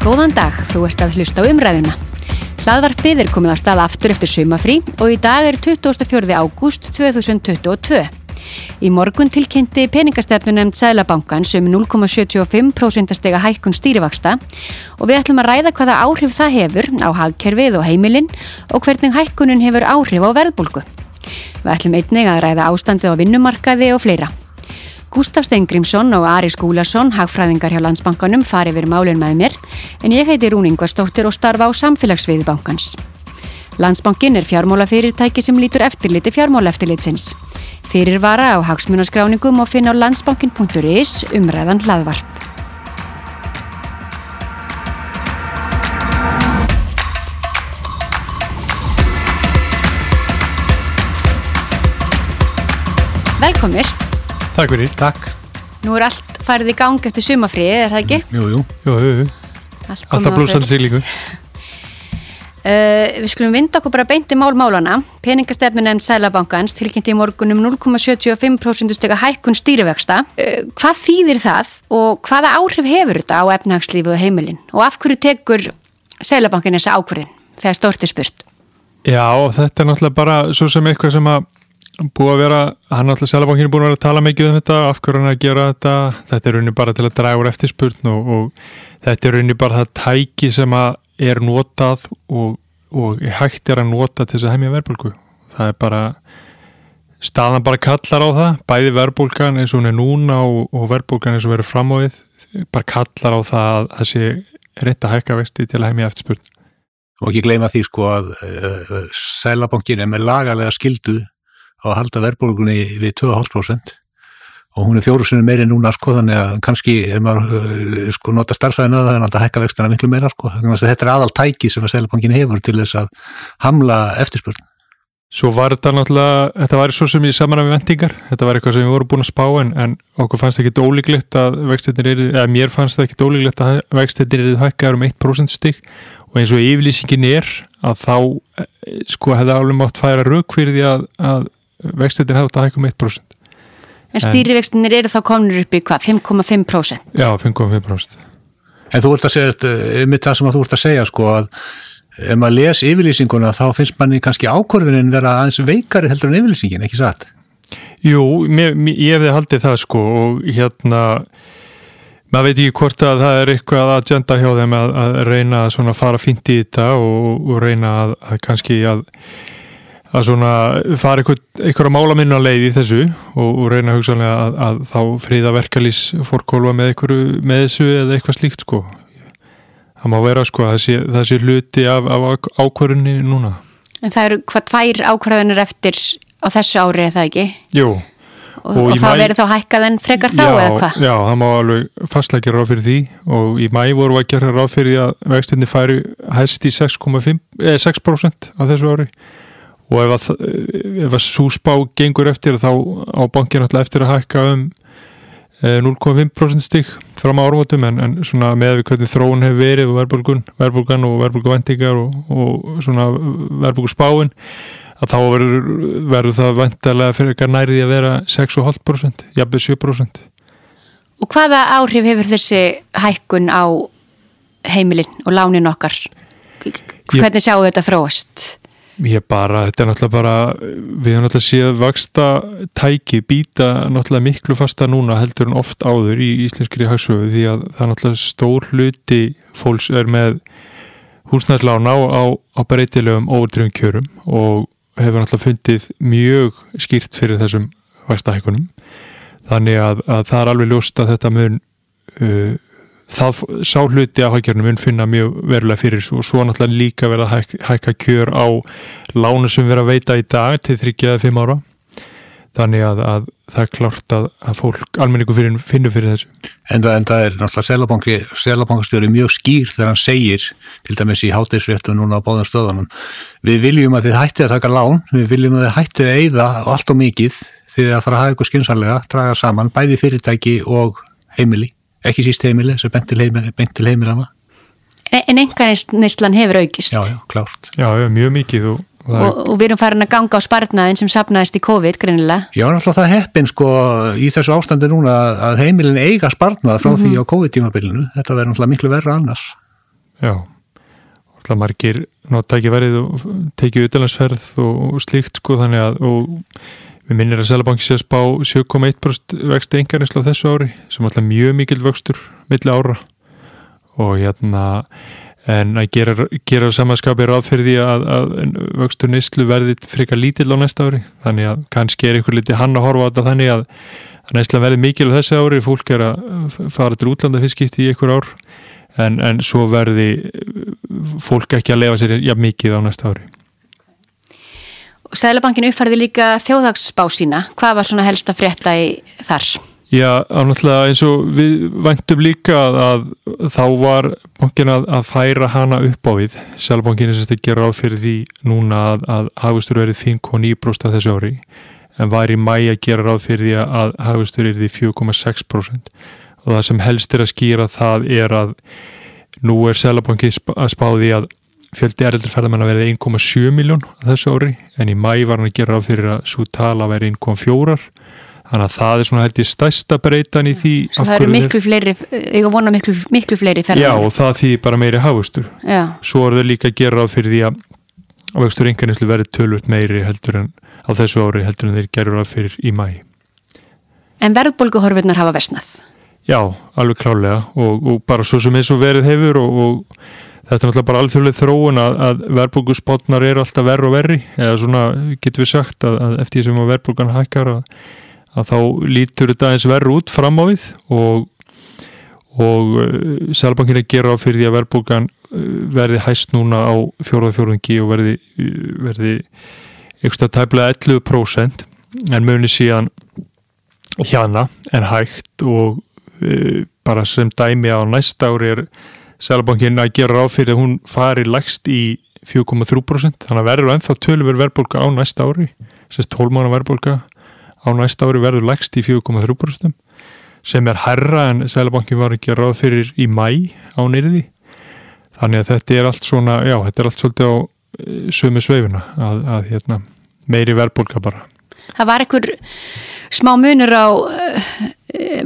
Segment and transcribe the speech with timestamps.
[0.00, 1.90] Góðan dag, þú ert að hlusta á umræðina.
[2.62, 6.24] Hlaðvarpið er komið að staða aftur eftir sumafrí og í dag er 24.
[6.40, 8.00] ágúst 2022.
[8.80, 14.38] Í morgun tilkynnti peningastefnu nefnd Sælabankans um 0,75% stega hækkun stýrivaksta
[14.96, 18.32] og við ætlum að ræða hvaða áhrif það hefur á hagkerfið og heimilinn
[18.72, 20.88] og hvernig hækkunin hefur áhrif á verðbólgu.
[21.60, 24.32] Við ætlum einnig að ræða ástandið á vinnumarkaði og fleira.
[25.10, 29.56] Gustaf Stengrimsson og Ari Skúlason, hagfræðingar hjá Landsbankanum, fari verið málun með mér
[30.06, 32.94] en ég heiti Rún Ingvarstóttir og starfa á samfélagsviði bankans.
[33.82, 37.32] Landsbankin er fjármálafyrirtæki sem lítur eftirliti fjármálaftilitsins.
[37.90, 42.26] Fyrir vara á hagsmunaskráningum og finna á landsbankin.is umræðan hlaðvarp.
[53.40, 54.09] Velkomir.
[54.60, 55.28] Takk fyrir, takk.
[55.86, 58.16] Nú er allt farið í gang eftir sumafríði, er það ekki?
[58.36, 59.28] Jú, jú, jú, jú, jú.
[59.88, 60.98] Alltaf blúsandi líku.
[62.60, 64.98] Uh, við skulum vinda okkur bara beinti mál málana.
[65.24, 70.18] Peningastefnu nefnd Sælabankans tilkynnti í morgun um 0,75% stega hækkun stýrivexta.
[70.36, 74.60] Uh, hvað þýðir það og hvaða áhrif hefur þetta á efnahagslífu og heimilin?
[74.76, 75.70] Og af hverju tekur
[76.20, 78.44] Sælabankin þessa ákvörðin þegar stort er spurt?
[79.08, 79.24] Já,
[79.56, 81.48] þetta er náttúrulega bara svo sem eitthvað sem að
[82.00, 84.76] búið að vera, hann náttúrulega Sælabankin er búin að vera að tala mikið um þetta,
[84.88, 85.94] af hverju hann að gera þetta,
[86.30, 88.44] þetta er rauninni bara til að draga úr eftirspurn og, og
[89.06, 90.94] þetta er rauninni bara það tæki sem að
[91.30, 92.54] er notað og,
[92.90, 95.12] og hægt er að nota til þess að heimja verðbólgu.
[95.52, 96.02] Það er bara,
[97.20, 101.36] staðan bara kallar á það, bæði verðbólgan eins og hún er núna og, og verðbólgan
[101.36, 102.22] eins og verður fram á við,
[102.72, 104.30] bara kallar á það að það sé
[104.80, 106.40] reynt að hækka vexti til að heimja eftirspurn.
[107.20, 111.18] og ekki gleyma því sko að uh, Sælabankin er með lagalega skildu
[111.80, 113.96] á að halda verðbólgunni við 2,5%
[114.78, 118.34] og hún er fjóru sinni meiri núna sko þannig að kannski ef maður uh, sko
[118.36, 120.50] nota starfsæðina það er náttúrulega að hækka vextina miklu meira sko.
[120.54, 123.08] Þannig að þetta er aðal tæki sem að Sælabankin hefur til þess að
[123.66, 124.66] hamla eftirspurn.
[125.30, 128.76] Svo var þetta náttúrulega, þetta var svo sem í saman við vendingar, þetta var eitthvað
[128.76, 129.92] sem við vorum búin að spá en, en
[130.24, 134.42] okkur fannst ekki ólíklegt að vextinir eru, eða mér fannst það ekki ólíklegt að vextinir
[134.42, 135.78] eru hækkaður um 1% stig
[136.32, 137.46] og eins og yfirlýsingin er
[137.86, 138.16] að þá
[138.58, 138.66] eh,
[139.14, 141.46] sko hefði alveg mátt færa rauk fyrir því að, að
[141.82, 143.36] vextinir hefði átt að hækka um 1%.
[144.10, 146.08] En stýrivextinir eru þá komnir upp í hvað?
[146.08, 147.14] 5,5%?
[147.20, 148.18] Já, 5,5%.
[148.90, 151.28] En þú ert að segja, þetta, mitt það sem að þú ert að segja sko
[151.30, 151.46] að
[152.20, 156.82] ef maður les yfirlýsinguna þá finnst manni kannski ákvörðunin vera aðeins veikari heldur en yfirlýsingin,
[156.86, 157.28] ekki satt?
[158.02, 161.04] Jú, mér, mér, ég hefði haldið það sko og hérna
[162.30, 165.94] maður veit ekki hvort að það er eitthvað agenda hjá þeim að, að reyna að
[165.98, 169.04] fara fínt í þetta og, og reyna að, að kannski að
[170.10, 170.52] að svona
[170.98, 175.00] fara eitthvað, eitthvað mála minna leið í þessu og, og reyna hugsanlega að, að þá
[175.26, 176.94] friða verkalýs fórkólfa með,
[177.46, 178.82] með þessu eða eitthvað slíkt sko.
[180.00, 180.78] Það má vera sko að
[181.12, 183.58] það sé hluti af, af ákvörunni núna.
[184.00, 185.98] En það eru hvað tvær ákvörðunir eftir
[186.40, 187.46] á þessu ári, er það ekki?
[187.76, 187.90] Jú,
[188.60, 190.96] Og, Og og það maí- verður þá hækkað en frekar þá eða hvað?
[191.00, 192.96] Já, það má alveg fastlega gera ráð fyrir því.
[193.36, 195.96] Og í mæ voru að gera ráð fyrir því að vextinni færi
[196.36, 199.06] hæst í 6,5 eh, 6% á þessu ári
[199.90, 200.26] og ef að,
[201.06, 202.70] ef að súspá gengur eftir þá
[203.10, 204.66] á bankin alltaf eftir að hækka um
[205.62, 206.90] eh, 0,5% stig
[207.20, 211.08] fram á árumótum en, en svona með við hvernig þróun hefur verið og verðbólgun, verðbólgan
[211.08, 213.10] og verðbólguvendingar og, og svona
[213.66, 214.32] verðbólguspáin
[215.00, 215.60] að þá verður,
[216.12, 220.22] verður það vantarlega fyrir eitthvað nærið að vera 6,5% jafnveg 7%
[221.20, 222.60] Og hvaða áhrif hefur þessi
[222.96, 223.68] hækkun á
[224.70, 225.92] heimilin og lánin okkar?
[227.10, 228.44] Hvernig sjáum við þetta þróast?
[229.00, 232.24] Ég bara, þetta er náttúrulega bara við höfum náttúrulega séð vaksta
[232.76, 237.62] tæki býta náttúrulega miklu fasta núna heldur en oft áður í íslenskri hagsöfu því að
[237.76, 239.20] það er náttúrulega stór hluti
[239.56, 240.36] fólks er með
[241.32, 244.68] húsnæðslána á, á, breytilegum ódrifum kjörum og
[245.00, 247.70] hefur náttúrulega fundið mjög skýrt fyrir þessum
[248.10, 248.68] vaksta hækkunum
[249.48, 251.60] þannig að, að það er alveg ljóst að þetta mun
[252.20, 252.52] uh,
[253.10, 257.10] það sá hluti af hækjörnum mun finna mjög verulega fyrir þessu og svo náttúrulega líka
[257.10, 258.46] verða að hæk, hækka kjör á
[259.16, 261.60] lánu sem verða að veita í dag til 3-5 ára.
[262.58, 266.30] Þannig að, að það er klart að, að fólk almenningu finnur fyrir þessu.
[266.70, 270.46] En það, en það er náttúrulega selabankastjóri mjög skýr þegar hann segir
[270.86, 272.90] til dæmis í hátegisréttum núna á báðum stöðunum
[273.46, 276.48] við viljum að þið hættið að taka lán við viljum að þið hættið að eyða
[276.74, 277.38] allt og mikið
[277.70, 280.98] því að fara að hafa ykkur skynsanlega draga saman bæði fyrirtæki og
[281.38, 281.70] heimili,
[282.04, 284.28] ekki síst heimili sem bent til, heimili, bent til heimilana
[285.10, 285.66] En enga
[285.98, 286.92] neyslan hefur aukist.
[286.94, 287.72] Já, já, klárt.
[287.74, 290.98] Já, já mjög mikið og, og og, og við erum farin að ganga á sparnaðin
[291.00, 292.46] sem sapnaðist í COVID greinilega.
[292.54, 293.70] Já, náttúrulega það heppin sko
[294.14, 295.16] í þessu ástandi núna
[295.48, 298.04] að heimilin eiga sparnað frá því á COVID-tímabilinu.
[298.14, 299.48] Þetta verður náttúrulega miklu verra annars.
[300.22, 300.34] Já.
[301.40, 303.26] Alltaf margir náttúrulega verið og
[303.58, 306.30] tekið utalansferð og slíkt sko þannig að og
[307.10, 311.26] við minnir að Sælabanki sé að spá 7,1% vexti engarnislu á þessu ári sem alltaf
[311.26, 312.20] mjög mikil vöxtur
[312.52, 313.00] milli ára.
[314.00, 314.62] Og hérna
[315.50, 318.30] en að gera, gera samanskapi ráð fyrir því að, að
[318.84, 321.02] vöxtur nýslu verði frika lítill á næsta ári.
[321.26, 323.66] Þannig að kannski er einhver liti hann að horfa á þetta þannig að,
[324.38, 328.14] næsla verði mikil á þessu ári, fólk er að fara til útlanda fyrstskipti í einhver
[328.20, 328.30] ár
[329.02, 330.30] en, en svo verði
[331.22, 333.39] fólk ekki að lefa sér mikið á næsta ári
[335.16, 337.42] Sælabankin uppfærði líka þjóðhagsbá sína.
[337.58, 338.86] Hvað var svona helst að frétta í
[339.26, 339.48] þar?
[339.90, 344.08] Já, ánáttúrulega eins og við væntum líka að, að þá var
[344.38, 346.36] bankin að, að færa hana upp á við.
[346.62, 348.14] Sælabankin er sérst að gera á fyrir því
[348.46, 351.32] núna að, að hafustur verið 5,9% þessu ári
[352.00, 355.92] en var í mæ að gera ráð fyrir því að hafustur er því 4,6%
[356.40, 358.54] og það sem helst er að skýra það er að
[359.46, 361.28] nú er Sælabanki að spá því að
[361.76, 365.56] fjöldi ereldur ferðamenn að verði 1,7 miljón þessu ári en í mæ var hann að
[365.60, 367.76] gera ráð fyrir að svo tala verði 1,4
[368.50, 371.60] þannig að það er svona held ég stærsta breytan í því Svo það eru miklu
[371.62, 375.84] fleiri, ég vona miklu, miklu fleiri ferðamenn Já og það því bara meiri hafustur Já.
[376.02, 377.60] svo er það líka að gera ráð fyrir því að
[378.40, 380.50] vöxtur einhvernislu verði tölvöld meiri heldur en
[380.86, 382.88] á þessu ári heldur en þeir gerur ráð fyrir í mæ
[384.20, 385.68] En verðbólguhorfurnar hafa versnað.
[386.28, 386.40] Já,
[386.76, 390.02] alveg klálega og, og bara svo sem eins og verið hefur og, og
[390.50, 394.56] þetta er náttúrulega bara alþjóðlega þróun að, að verðbólguspotnar eru alltaf verri og verri eða
[394.58, 394.80] svona
[395.22, 397.60] getur við sagt að, að eftir sem að verðbólgan hækkar að,
[398.34, 398.56] að þá
[398.96, 400.66] lítur þetta eins verri út fram á við
[400.96, 401.28] og,
[402.34, 402.74] og
[403.36, 405.48] Sælabankin er að gera á fyrir því að verðbólgan uh,
[405.78, 406.74] verði hæst núna á
[407.06, 409.16] fjóruða fjórungi og verði, uh, verði
[410.02, 411.66] ykkursta tæplega 11%
[412.10, 412.90] en muni síðan
[414.02, 418.66] hjana en hægt og uh, bara sem dæmi á næsta ári er
[419.20, 423.96] Sælabankin að gera ráð fyrir að hún fari lægst í 4,3% þannig að verður ennþá
[424.04, 425.50] tölver verðbólka á næsta ári
[425.92, 426.98] sérst 12 mánu verðbólka
[427.60, 429.72] á næsta ári verður lægst í 4,3%
[430.50, 434.26] sem er herra en Sælabankin var að gera ráð fyrir í mæ á nýriði
[435.20, 437.34] þannig að þetta er allt svona já, þetta er allt svolítið á
[438.14, 439.80] sömu sveifuna að, að hérna,
[440.30, 441.24] meiri verðbólka bara.
[441.70, 442.26] Það var einhver
[443.14, 444.50] smá munur á uh,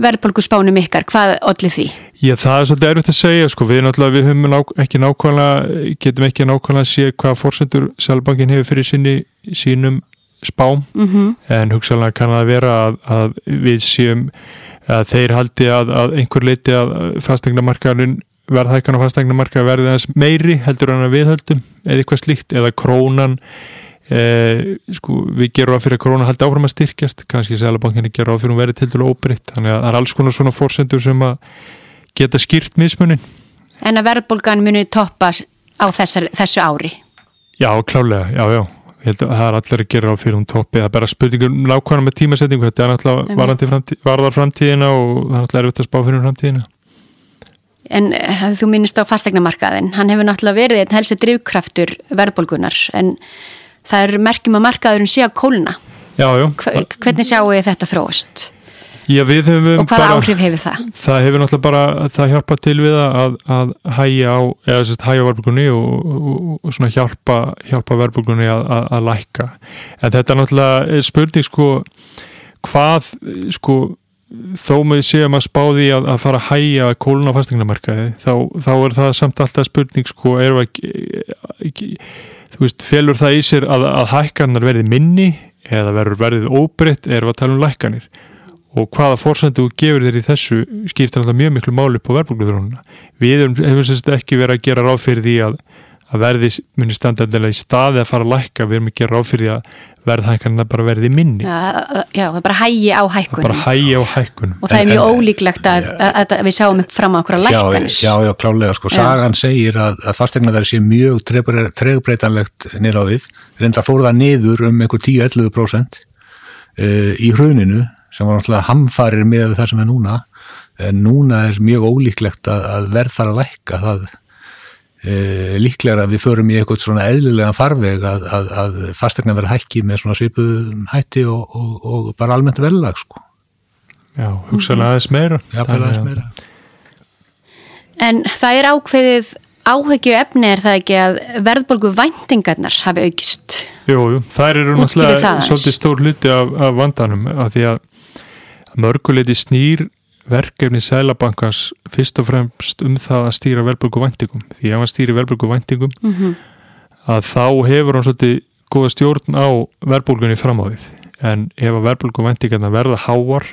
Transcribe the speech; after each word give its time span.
verðbólguspánum 0.04 0.82
ykkar, 0.82 1.06
hvað 1.08 1.36
allir 1.40 1.72
því? 1.72 1.86
Já, 2.24 2.34
það 2.40 2.58
er 2.58 2.68
svolítið 2.70 2.90
erfitt 2.90 3.08
að 3.10 3.16
segja, 3.18 3.48
sko, 3.52 3.66
við 3.68 3.80
náttúrulega, 3.84 4.14
við 4.14 4.26
höfum 4.30 4.46
ná, 4.48 4.58
ekki 4.80 5.00
nákvæmlega, 5.02 5.80
getum 6.00 6.24
ekki 6.24 6.46
nákvæmlega 6.48 6.84
að 6.86 6.88
sé 6.88 7.14
hvað 7.20 7.34
fórsendur 7.36 7.88
Sælabankin 8.00 8.54
hefur 8.54 8.68
fyrir 8.70 8.88
sinni, 8.88 9.14
sínum 9.52 9.98
spám, 10.44 10.84
Mm 10.94 11.08
-hmm. 11.08 11.34
en 11.48 11.72
hugsalega 11.72 12.12
kann 12.12 12.30
það 12.30 12.46
vera 12.46 12.72
að, 12.86 12.96
að 13.04 13.34
við 13.44 13.78
séum, 13.84 14.30
að 14.88 15.04
þeir 15.12 15.36
haldi 15.36 15.68
að, 15.68 15.90
að 16.00 16.16
einhver 16.18 16.44
leiti 16.44 16.72
að 16.72 17.20
fastegnamarkaðurinn 17.20 18.20
verðhækkan 18.48 18.96
á 18.96 19.04
fastegnamarkaður 19.04 19.66
verði 19.66 19.88
aðeins 19.88 20.08
meiri 20.16 20.56
heldur 20.64 20.92
en 20.92 21.04
að 21.04 21.14
við 21.16 21.26
höldum 21.26 21.60
eða 21.84 21.98
eitthvað 21.98 22.24
slíkt, 22.24 22.52
eða 22.52 22.72
krónan 22.72 23.38
Eh, 24.12 24.76
sko, 24.92 25.22
við 25.32 25.48
gerum 25.56 25.78
á 25.78 25.80
fyrir 25.80 25.96
að 25.96 26.02
korona 26.04 26.26
haldi 26.28 26.44
áfram 26.44 26.66
að 26.68 26.74
styrkjast. 26.74 27.24
Kannski 27.24 27.56
Sælabankinni 27.56 28.10
gerum 28.12 28.36
á 28.36 28.42
fyrir 28.42 28.52
að 28.52 28.60
vera 28.60 28.72
til 28.76 28.88
dælu 28.92 29.06
óbreytt. 29.08 29.48
Þannig 29.48 29.72
að 29.72 29.80
það 29.80 29.88
er 29.88 29.96
alls 29.96 30.12
konar 30.12 30.36
svona 30.36 30.52
fórsendur 30.52 31.00
sem 31.00 31.24
að 31.24 31.38
geta 32.18 32.40
skýrt 32.40 32.78
mismunin? 32.80 33.22
En 33.84 33.98
að 33.98 34.08
verðbólgan 34.08 34.62
muni 34.64 34.84
toppa 34.86 35.32
á 35.34 35.86
þessar, 35.94 36.28
þessu 36.34 36.62
ári? 36.62 36.92
Já, 37.60 37.70
klálega, 37.86 38.30
já, 38.34 38.58
já. 38.58 38.62
Það 39.04 39.40
er 39.44 39.56
allir 39.58 39.82
að 39.82 39.88
gera 39.92 40.12
á 40.12 40.16
fyrir 40.16 40.36
hún 40.38 40.46
toppi. 40.48 40.78
Það 40.80 40.86
er 40.86 40.92
bara 40.94 41.08
spurningur 41.10 41.50
nákvæmlega 41.52 42.04
með 42.06 42.14
tímasetningu. 42.20 42.70
Þetta 42.70 42.84
er 42.84 42.92
náttúrulega 42.94 43.98
varðar 44.06 44.32
framtíðina 44.32 44.88
og 44.94 45.10
það 45.10 45.34
er 45.34 45.42
náttúrulega 45.42 45.64
erfitt 45.66 45.82
að 45.82 45.88
spá 45.90 45.98
fyrir 45.98 46.22
framtíðina. 46.24 46.62
En 47.92 48.08
uh, 48.16 48.46
þú 48.56 48.70
minnist 48.72 48.96
á 48.96 49.04
fastegnamarkaðin 49.04 49.92
hann 49.98 50.08
hefur 50.08 50.24
náttúrulega 50.24 50.56
verið 50.56 50.80
einn 50.80 50.96
helsi 50.96 51.18
drivkraftur 51.20 51.92
verðbólgunar 52.16 52.78
en 52.96 53.12
það 53.84 54.06
er 54.06 54.24
merkjum 54.24 54.56
að 54.56 54.66
markaðurinn 54.70 55.12
sé 55.12 55.26
að 55.26 55.36
kólna. 55.36 55.76
Já, 56.16 56.30
já. 56.40 56.48
Hvernig 57.04 57.28
sjáu 57.28 57.52
þetta 57.52 57.90
þróast? 57.90 58.48
Já, 59.08 59.22
Og 59.24 59.88
hvaða 59.88 59.88
bara 59.90 60.06
áhrif 60.16 60.38
hefur 60.40 60.62
það? 60.62 60.84
það 61.04 61.24
hefur 61.26 61.42
náttúrulega 61.42 61.64
bara, 61.66 61.82
það 62.14 62.30
hjálpa 62.34 62.56
til 62.64 62.76
við 62.80 62.94
að, 63.00 63.34
að 63.56 63.74
hæja 63.98 64.36
á, 64.36 64.40
eða 64.68 64.86
sérst 64.88 65.04
hæja 65.04 65.26
verðbúrgunni 65.28 65.66
og, 65.74 66.06
og, 66.14 66.54
og 66.62 66.76
svona 66.76 66.92
hjálpa, 66.94 67.36
hjálpa 67.68 67.98
verðbúrgunni 68.00 68.48
að, 68.48 68.62
að, 68.78 68.88
að 68.96 69.10
lækka. 69.10 69.48
En 70.00 70.14
þetta 70.16 70.34
er 70.34 70.40
náttúrulega 70.40 70.96
er 70.96 71.06
spurning 71.10 71.48
sko, 71.48 71.68
hvað 72.70 73.12
sko, 73.58 73.78
þó 74.58 74.76
með 74.88 75.02
séum 75.06 75.36
að 75.36 75.46
spáði 75.46 75.88
að, 75.94 76.08
að 76.14 76.22
fara 76.24 76.40
að 76.40 76.48
hæja 76.48 76.92
kóluna 77.04 77.34
á 77.34 77.36
fastegnamarkaði, 77.36 78.06
þá, 78.24 78.32
þá 78.64 78.72
er 78.74 78.96
það 78.96 79.10
samt 79.20 79.42
alltaf 79.44 79.68
spurning 79.68 80.08
sko, 80.10 80.38
er 80.42 80.56
ekki, 80.64 80.94
ekki 81.68 81.90
þú 82.54 82.64
veist, 82.64 82.84
felur 82.86 83.18
það 83.18 83.36
í 83.36 83.42
sér 83.46 83.66
að, 83.68 83.84
að 83.90 84.12
hækkanar 84.14 84.66
verði 84.66 84.86
minni 84.88 85.28
eða 85.64 85.94
verður 85.96 86.20
verðið 86.20 86.48
óbreytt 86.52 87.08
eða 87.08 87.32
að 87.32 87.38
tala 87.40 87.56
um 87.56 87.62
lækkanir 87.62 88.08
og 88.74 88.88
hvaða 88.90 89.16
fórsendu 89.20 89.68
gefur 89.78 90.02
þér 90.08 90.18
í 90.18 90.24
þessu 90.26 90.60
skiptir 90.90 91.22
alltaf 91.22 91.36
mjög 91.38 91.52
miklu 91.58 91.74
máli 91.78 92.00
upp 92.00 92.10
á 92.10 92.16
verðbólkuþrónuna. 92.18 92.82
Við 93.22 93.38
erum, 93.44 93.54
hefur 93.62 93.86
sérst 93.86 94.08
ekki 94.16 94.40
verið 94.40 94.58
að 94.58 94.64
gera 94.66 94.82
ráð 94.88 95.02
fyrir 95.04 95.22
því 95.22 95.34
að, 95.46 95.58
að 96.14 96.22
verði 96.24 96.48
muni 96.82 96.94
standardilega 96.98 97.54
í 97.54 97.58
staði 97.58 98.02
að 98.02 98.08
fara 98.10 98.26
að 98.26 98.32
lækka, 98.34 98.66
við 98.70 98.76
erum 98.80 98.90
að 98.90 98.96
gera 99.00 99.14
ráð 99.14 99.28
fyrir 99.30 99.46
því 99.46 99.52
að 99.54 99.78
verðhækkanina 100.04 100.66
bara 100.68 100.84
verði 100.84 101.08
minni. 101.14 101.46
Já, 101.46 102.26
það 102.26 102.34
er 102.36 102.42
bara 102.44 102.56
hægi 102.58 102.90
á 102.92 103.00
Það 103.06 103.14
hækkunum 103.14 103.46
bara 103.46 103.60
hægja 103.62 104.02
á 104.02 104.04
hækkunum. 104.14 104.56
og 104.60 104.68
það 104.68 104.80
er 104.82 104.90
mjög 104.90 105.04
en- 105.06 105.14
ólíklegt 105.22 105.68
að, 105.70 105.86
að, 105.94 106.34
að 106.34 106.42
við 106.50 106.56
sjáum 106.58 106.82
upp 106.82 106.92
fram 106.92 107.14
á 107.14 107.18
okkur 107.22 107.36
að 107.38 107.46
Já, 107.46 107.46
lækkanir. 107.62 107.96
já, 108.04 108.12
já, 108.26 108.32
klálega, 108.42 108.74
sko, 108.76 108.92
sagan 108.92 109.38
segir 109.38 109.78
að, 109.80 110.02
að 110.04 110.18
fastegnaverði 110.18 110.68
sé 110.74 110.82
mjög 110.84 111.22
tregbreytanlegt 111.80 112.68
niður 112.84 113.00
á 113.00 113.04
við, 113.14 113.30
reynda 113.62 113.84
fór 113.86 114.04
það 114.04 114.18
niður 114.20 114.64
um 114.68 114.82
einhver 114.84 115.02
10-11% 115.08 116.00
uh, 116.04 117.12
í 117.16 117.32
hruninu 117.38 117.84
sem 118.14 118.28
var 118.28 118.38
náttúrulega 118.38 118.68
hamfarir 118.70 119.24
með 119.26 119.56
það 119.58 119.70
sem 119.72 119.82
er 119.84 119.88
núna 119.90 120.18
en 120.84 121.00
núna 121.04 121.40
er 121.48 121.58
mjög 121.62 121.84
ólíklegt 121.90 122.48
að, 122.50 122.64
að 122.76 122.86
verð 122.94 123.16
þar 123.16 123.32
að 123.32 123.40
lækka 123.40 123.80
það 123.84 124.00
uh, 124.06 125.52
líklega 125.62 126.06
að 126.06 126.14
við 126.14 126.22
förum 126.24 126.50
í 126.54 126.56
eitthvað 126.60 126.82
svona 126.86 127.08
eðlilega 127.10 127.52
farveg 127.58 128.06
að, 128.10 128.24
að, 128.38 128.50
að 128.64 128.80
fastegnaverði 128.98 129.52
hækki 129.52 129.84
með 129.90 130.02
svona 130.02 130.18
svipuðum 130.18 130.88
hætti 130.94 131.26
og, 131.30 131.54
og, 131.58 131.76
og 131.94 132.10
bara 132.18 132.38
almennt 132.38 132.62
verðlag, 132.62 132.98
sko, 133.02 133.22
Já, 134.14 134.28
hugsaðlega 134.52 134.92
aðeins 134.94 135.10
meira. 135.10 135.40
já, 135.50 135.62
Þannig 135.66 135.86
aðeins 135.88 135.98
að- 135.98 136.04
meira. 136.06 136.26
En 138.04 138.20
það 138.26 138.58
er 138.60 138.68
ákveðið 138.74 139.30
áhegju 139.64 140.14
efni 140.18 140.48
er 140.50 140.60
það 140.62 140.76
ekki 140.80 140.96
að 141.00 141.18
verðbólgu 141.46 141.90
væntingarnar 141.96 142.74
hafi 142.84 143.04
aukist. 143.08 143.56
Jú, 143.88 143.98
jú, 144.14 144.20
þær 144.34 144.58
eru 144.60 144.74
náttúrulega 144.78 145.20
það 145.22 145.40
svolítið 145.48 145.76
stór 145.78 146.02
hluti 146.02 146.32
af, 146.34 146.52
af 146.66 146.76
vandanum 146.78 147.26
af 147.32 147.52
því 147.54 147.64
að 147.70 147.78
mörguleiti 148.80 149.36
snýr 149.36 149.86
verkefni 150.30 150.80
Sælabankans 150.80 151.68
fyrst 151.92 152.18
og 152.22 152.30
fremst 152.30 152.82
um 152.84 152.96
það 152.96 153.28
að 153.28 153.36
stýra 153.36 153.64
verðbölgu 153.66 154.00
væntingum. 154.00 154.44
Því 154.56 154.72
ef 154.72 154.80
hann 154.80 154.90
stýri 154.90 155.16
verðbölgu 155.16 155.50
væntingum 155.50 155.94
Mm 156.00 156.34
að 157.10 157.24
þá 157.28 157.46
hefur 157.68 157.98
hann 157.98 158.06
svolítið 158.06 158.36
góða 158.72 158.90
stjórn 158.94 159.36
á 159.36 159.48
verðbólgunni 159.84 160.36
fram 160.40 160.62
á 160.64 160.72
við 160.72 160.84
en 161.24 161.48
ef 161.56 161.70
að 161.70 161.86
verðbólgu 161.88 162.26
væntingarna 162.26 162.70
verða 162.72 163.00
háar 163.04 163.46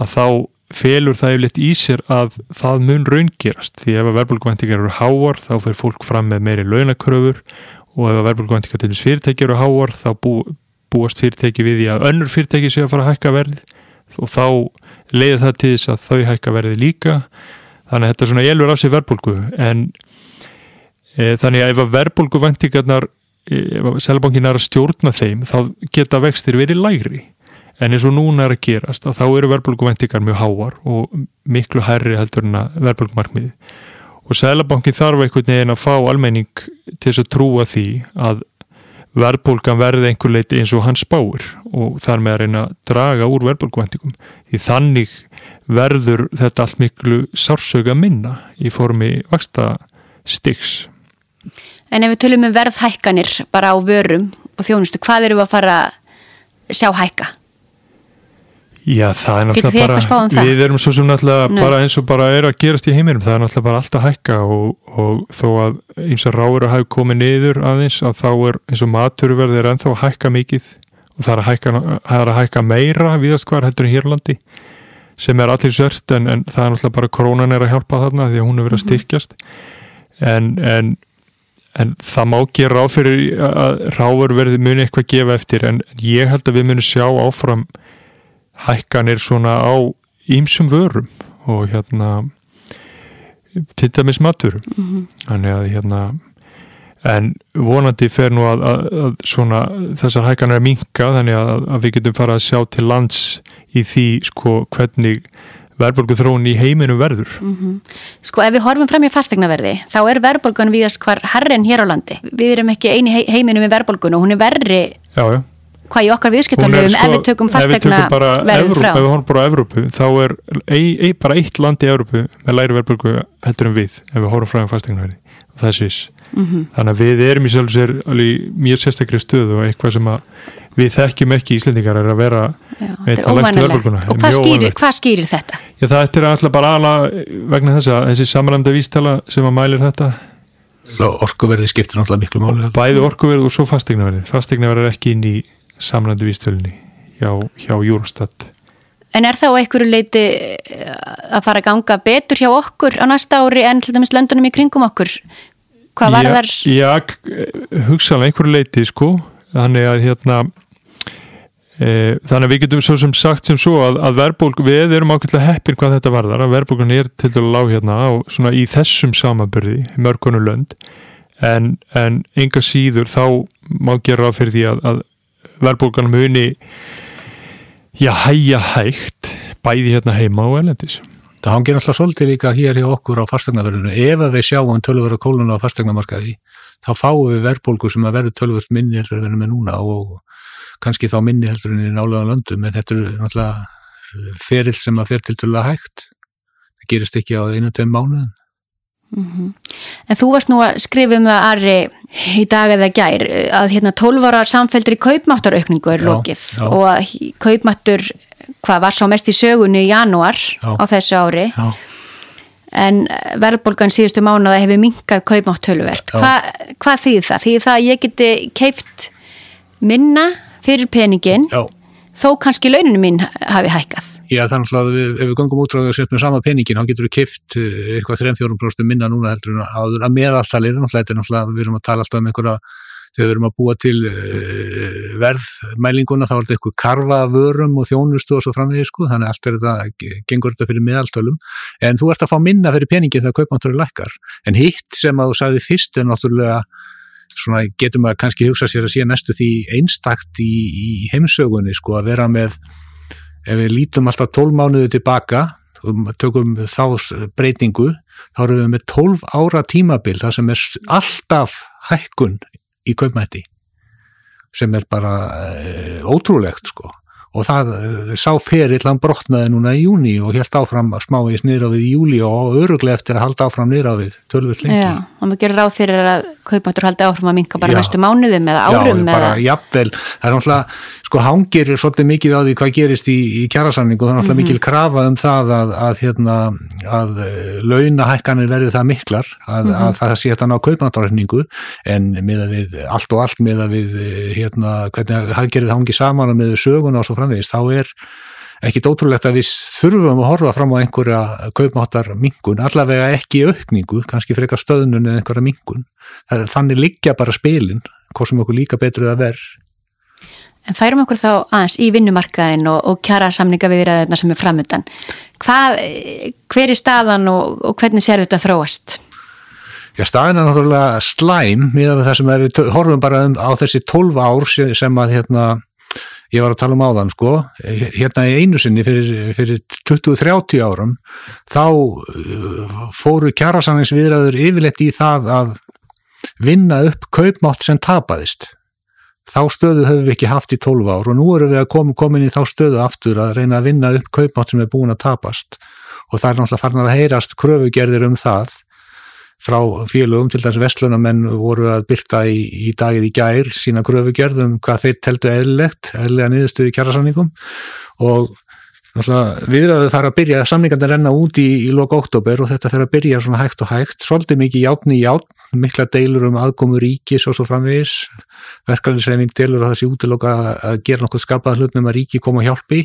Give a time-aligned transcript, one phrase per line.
[0.00, 0.26] að þá
[0.74, 3.82] felur það yfirleitt í sér að það mun raungerast.
[3.82, 7.42] Því ef að verðbólgu væntingar eru háar þá fyrir fólk fram með meiri launakröfur.
[7.94, 10.34] Og ef að verðbólgu væntingar til þess fyrirtæki eru háar þá bú,
[10.90, 13.74] búast fyrirtæki við því að önnur fyrirtæki sé að fara að hækka verðið
[14.18, 14.46] og þá
[15.14, 17.18] leiði það til þess að þau hækka verðið líka.
[17.90, 19.36] Þannig að þetta svona elur af sér verðbólgu.
[19.60, 19.84] En
[21.16, 23.08] e, þannig að ef að verðbólgu væntingarnar
[23.44, 25.58] ef að selbankin er að stjórna þeim þá
[25.92, 27.24] geta vextir verið lægri.
[27.82, 31.82] En eins og núna er að gerast að þá eru verðbólguvæntingar mjög háar og miklu
[31.82, 33.50] hærri heldur en að verðbólgumarkmiði
[34.24, 38.44] og Sælabankin þarf einhvern veginn að fá almenning til þess að trúa því að
[39.18, 41.44] verðbólgan verði einhver leiti eins og hann spáir
[41.74, 44.16] og þar með að reyna að draga úr verðbólguvæntingum
[44.50, 45.14] því þannig
[45.66, 49.74] verður þetta allt miklu sársöga minna í formi vaksta
[50.24, 50.84] stygs
[51.94, 55.52] En ef við tölum um verðhækkanir bara á vörum og þjónustu, hvað eru við að
[55.52, 57.26] fara að sjá hækka?
[58.84, 60.38] Já, það er náttúrulega um bara, það?
[60.44, 61.60] við erum svo sem náttúrulega Nei.
[61.64, 64.36] bara eins og bara er að gerast í heiminum, það er náttúrulega bara alltaf hækka
[64.44, 68.58] og, og þó að eins og ráður að hafa komið niður aðeins að þá er
[68.68, 70.68] eins og maturverð er ennþá hækka mikið
[71.14, 71.72] og það er að hækka,
[72.18, 74.38] er að hækka meira viðast hvar heldur en Hérlandi
[75.20, 78.30] sem er allir sört en, en það er náttúrulega bara krónan er að hjálpa þarna
[78.32, 79.36] því að hún er verið að styrkjast.
[80.24, 80.90] En, en,
[81.78, 86.30] en það má gera ráð fyrir að ráður verði muni eitthvað gefa eftir en ég
[86.30, 87.66] held að við munum sjá áfram
[88.66, 89.74] hækkanir svona á
[90.30, 91.10] ýmsum vörum
[91.50, 92.10] og hérna
[93.78, 94.60] til dæmis matur
[95.26, 96.00] þannig að hérna
[97.04, 99.60] en vonandi fer nú að, að, að svona
[100.00, 103.20] þessar hækkanir að minka þannig að, að við getum fara að sjá til lands
[103.74, 105.22] í því sko hvernig
[105.80, 107.30] verðbólgu þróun í heiminum verður
[108.24, 111.82] Sko ef við horfum fram í fastegnaverði þá er verðbólgan viðast hvar herri en hér
[111.82, 112.20] á landi.
[112.30, 115.42] Við erum ekki eini hei- heiminum við verðbólgun og hún er verri já, já
[115.90, 118.80] hvað í okkar er, viðskiptalöfum ef við tökum ef við fastegna tökum bara verðið Evrópu,
[118.80, 118.88] frá.
[118.88, 120.34] ef við horfum bara á Evrópu þá er
[120.64, 124.30] ei, ei, bara eitt land í Evrópu með læri verðbólgu heldur en við ef við
[124.32, 125.18] horfum frá um fastegnaverði
[125.54, 125.78] og það er
[126.24, 126.66] svís Mhm.
[126.76, 130.04] þannig að við erum í sjálf sér alveg í mjög sérstakri stöðu og eitthvað sem
[130.04, 130.20] að
[130.76, 132.42] við þekkjum ekki Íslendingar er að vera
[132.80, 133.62] Já, með þetta er lægstu óvanalegt.
[133.62, 134.00] verðbólguna.
[134.10, 135.58] Og hvað skýrir, hvað skýrir þetta?
[135.80, 136.92] Já, það er alltaf bara ala
[137.54, 140.14] vegna þess að þessi samræmda vístala sem að mælir þetta
[140.84, 145.36] Orkuverði skiptir náttúrulega miklu máli bæði orkuverð og svo fastegnaverði fastegnaverð er ekki inn í
[145.80, 146.74] samræmdu vístölunni
[147.20, 148.50] hjá, hjá Eurostat
[149.14, 150.90] En er þá einhverju leiti eh,
[151.30, 154.82] að fara að ganga betur hjá okkur á næsta ári en dæmis löndunum í kringum
[154.82, 155.08] okkur?
[155.94, 156.50] Hvað var þar?
[156.66, 156.90] Já,
[157.88, 159.14] hugsaðlega einhverju leiti sko.
[159.54, 160.38] Þannig að hérna
[161.78, 161.90] e,
[162.26, 165.52] þannig að við getum svo sem sagt sem svo að, að verðbólg, við erum ákveðlega
[165.52, 169.14] heppin hvað þetta varðar, að verðbólgan er til dælu lág hérna á svona í þessum
[169.14, 170.74] samanbyrði mörgunu lönd.
[171.44, 173.24] En, en enga síður þá
[173.78, 175.02] má gera ráð fyrir því að, að
[175.62, 176.46] verðbólgan muni
[178.02, 179.34] já, hæja hægt
[179.64, 180.98] bæði hérna heima og elendis
[181.44, 183.90] Það hangir alltaf svolítið líka hér hjá okkur á fastegnaverðinu.
[183.92, 186.38] Ef við sjáum tölvöru kóluna á fastegnamarkaði,
[186.80, 189.74] þá fáum við verðbólgu sem að verður tölvöld minni heldur en við erum með núna
[189.84, 190.14] og
[190.80, 195.02] kannski þá minni heldur en í nálega löndum, en þetta er náttúrulega eh, ferill sem
[195.02, 196.08] að fer til tölvöld hægt.
[196.80, 198.32] Það gerist ekki á einu tveim mánuðin.
[199.14, 201.76] En þú varst nú að skrifa um það Ari
[202.40, 203.24] í dag eða gær
[203.60, 206.64] að hérna 12 ára samfeldur í kaupmáttaraukningu er Já, lokið já.
[206.66, 207.12] og að
[207.44, 208.06] kaupmáttur
[208.64, 211.66] hvað var svo mest í sögunni í janúar á þessu ári Já.
[212.84, 213.04] en
[213.42, 216.14] verðbólgan síðustu mánuða hefur minkað kaupmátt töluvert.
[216.14, 216.34] Hva,
[216.82, 217.44] hvað þýðir það?
[217.46, 219.08] Þýðir það að ég geti keift
[219.84, 220.26] minna
[220.64, 221.62] fyrir peningin Já.
[222.16, 224.10] þó kannski launinu mín hafi hækkað.
[224.32, 227.12] Já, þannig að við, ef við gangum út og setjum sama peningin, þá getur við
[227.18, 232.06] kift eh, eitthvað 3-4% minna núna heldur en að er náttúrulega, við erum að tala
[232.06, 232.54] alltaf um einhverja,
[233.14, 237.88] þegar við erum að búa til uh, verðmælinguna, þá er þetta eitthvað karfa vörum og
[237.90, 241.38] þjónustu og svo framvegið, sko, þannig allt er þetta, gengur þetta fyrir meðaltölum,
[241.88, 244.18] en þú ert að fá minna fyrir peningin þegar kaupmáttur lækkar,
[244.48, 246.62] en hitt sem að þú sagði fyrst er náttúrulega
[247.34, 251.98] svona getum að kannski hugsa sér að sé næstu því einstakt í, í heimsögunni, sko,
[251.98, 252.58] að vera með
[253.44, 255.44] ef við lítum alltaf 12 mánuði tilbaka
[255.84, 256.96] og tökum þá
[257.36, 257.90] breytingu
[258.36, 260.66] þá erum við með 12 ára tímabil það sem er
[260.98, 261.58] alltaf
[261.90, 262.38] hækkun
[262.84, 263.44] í kaupmætti
[264.54, 265.14] sem er bara
[265.50, 266.90] e, ótrúlegt sko
[267.34, 271.80] og það e, sá ferill hann brotnaði núna í júni og held áfram smávegis við
[271.80, 275.58] í júli og öruglega eftir að halda áfram við tölvöld lengi Já, og maður gerir
[275.58, 277.80] ráð fyrir að kaupmáttur haldi áfram að minka bara Já.
[277.80, 279.42] næstu mánuðum eða Já, árum bara eða...
[279.48, 280.78] jafnvel, það er náttúrulega,
[281.14, 284.40] sko hangir svolítið mikið á því hvað gerist í, í kjærasamningu, þannig að mm -hmm.
[284.42, 286.36] mikil krafa um það að, að, hérna,
[286.90, 289.84] að eh, launahækkanir verði það miklar að, mm -hmm.
[289.84, 291.42] að það sé þetta ná kaupnáttarreikningu
[291.86, 295.68] en með að við, allt og allt með að við, eh, hérna, hvernig það gerir
[295.70, 297.86] það hangið saman með söguna og svo framvegist, þá er
[298.64, 301.22] ekkit ótrúlegt að við þurfum að horfa fram á einhverja
[301.54, 305.84] kaupmáttar mingun, allavega ekki aukningu, kannski frekar stöðnun eða einhverja mingun.
[306.26, 309.44] Þannig liggja bara spilin, hvort sem okkur líka betru að verð.
[310.64, 314.40] En færum okkur þá aðeins í vinnumarkaðin og, og kjara samninga við ræðurna sem er
[314.40, 314.86] framöndan.
[315.44, 315.80] Hvað,
[316.52, 318.98] hver er staðan og, og hvernig sér þetta þróast?
[319.94, 324.18] Já, staðin er náttúrulega slæm með það sem við horfum bara um á þessi 12
[324.18, 325.44] ár sem að hérna
[326.34, 330.96] ég var að tala um áðan sko, hérna í einu sinni fyrir, fyrir 20-30 árum
[331.52, 335.54] þá uh, fóru kjærasanningsviðræður yfirleitt í það að
[336.42, 338.48] vinna upp kaupmátt sem tapadist.
[339.30, 341.94] Þá stöðu höfum við ekki haft í 12 ár og nú erum við að koma
[341.96, 345.00] komin í þá stöðu aftur að reyna að vinna upp kaupmátt sem er búin að
[345.06, 345.56] tapast.
[346.12, 348.52] Og það er náttúrulega farin að heyrast kröfugerðir um það
[349.44, 349.58] frá
[349.90, 354.58] félögum, til þess að vestlunamenn voru að byrta í, í dagið í gær sína gröfugjörðum
[354.64, 357.32] hvað þeir teltu eðlilegt, eðlilega niðurstuði kjærasamningum
[358.04, 358.30] og
[358.94, 362.92] viðraðu þarf að byrja samningarnir renna út í, í loka oktober og þetta fyrir að
[362.92, 364.04] byrja svona hægt og hægt.
[364.06, 367.96] Svolítið mikið játni í játn, mikla deilur um aðgómu ríkis og svo framvegis.
[368.70, 372.84] Verkefnisreifing deilur að þessi útiloka að gera nokkuð skapað hlutnum að ríki koma og hjálpi.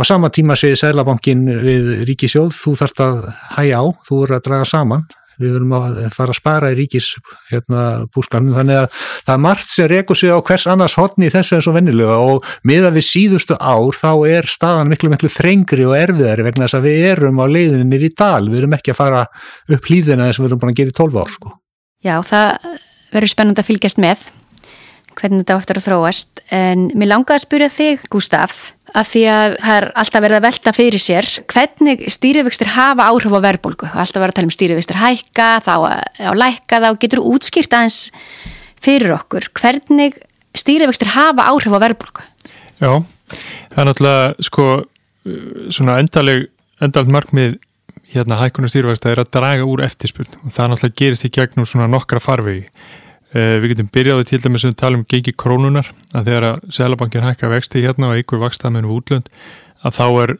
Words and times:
Á 0.00 0.02
sama 0.08 0.32
tíma 0.32 0.56
segir 0.56 0.80
Sælabankin 0.80 1.44
við 1.44 1.92
ríkisjóð, 2.08 2.56
þú 2.56 2.78
þarfst 2.80 3.04
að 3.04 3.26
hæja 3.58 3.84
á, 3.84 3.84
þú 4.08 4.22
voru 4.22 4.38
að 4.38 4.46
draga 4.48 4.72
saman 4.72 5.04
við 5.42 5.56
verum 5.56 5.74
að 5.78 5.98
fara 6.14 6.34
að 6.34 6.38
spara 6.38 6.72
í 6.72 6.76
ríkis 6.78 7.12
hérna, 7.50 7.84
búskarnum, 8.14 8.54
þannig 8.56 8.82
að 8.82 9.00
það 9.26 9.32
er 9.34 9.42
margt 9.46 9.72
sem 9.72 9.90
rekur 9.92 10.18
sig 10.18 10.32
á 10.32 10.38
hvers 10.38 10.66
annars 10.70 10.98
hodni 11.00 11.28
í 11.28 11.34
þessu 11.34 11.58
eins 11.58 11.70
og 11.70 11.76
vennilega 11.76 12.18
og 12.22 12.50
miða 12.68 12.92
við 12.94 13.08
síðustu 13.08 13.58
ár 13.58 13.98
þá 13.98 14.12
er 14.30 14.50
staðan 14.50 14.92
miklu 14.92 15.12
miklu 15.12 15.32
þrengri 15.32 15.88
og 15.88 15.96
erfiðari 15.98 16.46
vegna 16.48 16.68
þess 16.68 16.78
að 16.80 16.86
við 16.88 17.08
erum 17.12 17.42
á 17.42 17.46
leiðinni 17.50 18.02
í 18.02 18.12
dal, 18.16 18.46
við 18.48 18.62
erum 18.62 18.76
ekki 18.78 18.94
að 18.94 19.00
fara 19.00 19.24
upp 19.72 19.90
hlýðina 19.90 20.28
eins 20.28 20.38
og 20.38 20.46
við 20.46 20.52
erum 20.52 20.62
búin 20.62 20.74
að 20.74 20.80
gera 20.80 20.94
í 20.94 20.98
12 21.00 21.20
ár 21.22 21.34
sko. 21.36 21.56
Já, 22.02 22.16
það 22.26 22.70
verður 23.12 23.32
spennand 23.34 23.60
að 23.60 23.68
fylgjast 23.68 24.00
með 24.02 24.24
hvernig 25.18 25.42
þetta 25.42 25.58
áttur 25.58 25.80
að 25.80 25.86
þróast. 25.86 26.42
En 26.54 26.88
mér 26.96 27.12
langaði 27.12 27.38
að 27.38 27.44
spyrja 27.44 27.70
þig 27.72 28.06
Gustaf 28.12 28.60
að 28.92 29.08
því 29.08 29.22
að 29.32 29.54
það 29.62 29.76
er 29.76 29.86
alltaf 30.02 30.24
verið 30.24 30.38
að 30.38 30.44
velta 30.46 30.72
fyrir 30.76 31.02
sér 31.02 31.28
hvernig 31.52 32.04
stýrivextir 32.12 32.70
hafa 32.74 33.08
áhrif 33.08 33.32
á 33.32 33.40
verðbólgu. 33.46 33.88
Alltaf 33.88 34.20
verið 34.20 34.34
að 34.34 34.38
tala 34.38 34.48
um 34.48 34.54
stýrivextir 34.56 35.00
hækka 35.00 35.48
þá 35.64 35.74
á 36.28 36.32
lækka 36.36 36.80
þá 36.84 36.88
getur 37.00 37.24
útskýrt 37.24 37.76
aðeins 37.78 38.00
fyrir 38.82 39.14
okkur 39.16 39.48
hvernig 39.56 40.18
stýrivextir 40.58 41.12
hafa 41.14 41.48
áhrif 41.48 41.72
á 41.72 41.84
verðbólgu. 41.86 42.24
Já, 42.82 42.92
það 43.72 43.82
er 43.82 43.90
náttúrulega 43.90 44.48
sko 44.48 44.68
svona 45.72 45.98
endaleg 46.02 46.48
endaleg 46.82 47.14
markmið 47.14 47.60
hérna 48.12 48.36
hækkunum 48.42 48.68
stýrivexta 48.68 49.12
er 49.12 49.22
að 49.22 49.30
draga 49.32 49.68
úr 49.68 49.84
eftirspurn. 49.86 50.34
Og 50.44 50.52
það 50.52 50.74
náttúrulega 50.74 50.98
gerist 51.00 51.28
í 51.28 51.32
gegnum 51.32 51.68
svona 51.68 51.88
nokkra 51.88 52.20
farvegi 52.20 52.66
við 53.32 53.72
getum 53.72 53.88
byrjaði 53.94 54.28
til 54.28 54.40
dæmis 54.44 54.66
að 54.68 54.78
tala 54.82 54.98
um 54.98 55.06
gengi 55.08 55.32
krónunar 55.32 55.88
að 56.12 56.28
þegar 56.28 56.46
að 56.50 56.64
Sælabankin 56.76 57.24
hækka 57.24 57.52
vexti 57.52 57.84
hérna 57.84 58.12
og 58.12 58.20
ykkur 58.20 58.42
vakstaðmennu 58.42 58.92
útlönd 58.92 59.30
að 59.82 59.96
þá 59.96 60.06
er, 60.22 60.34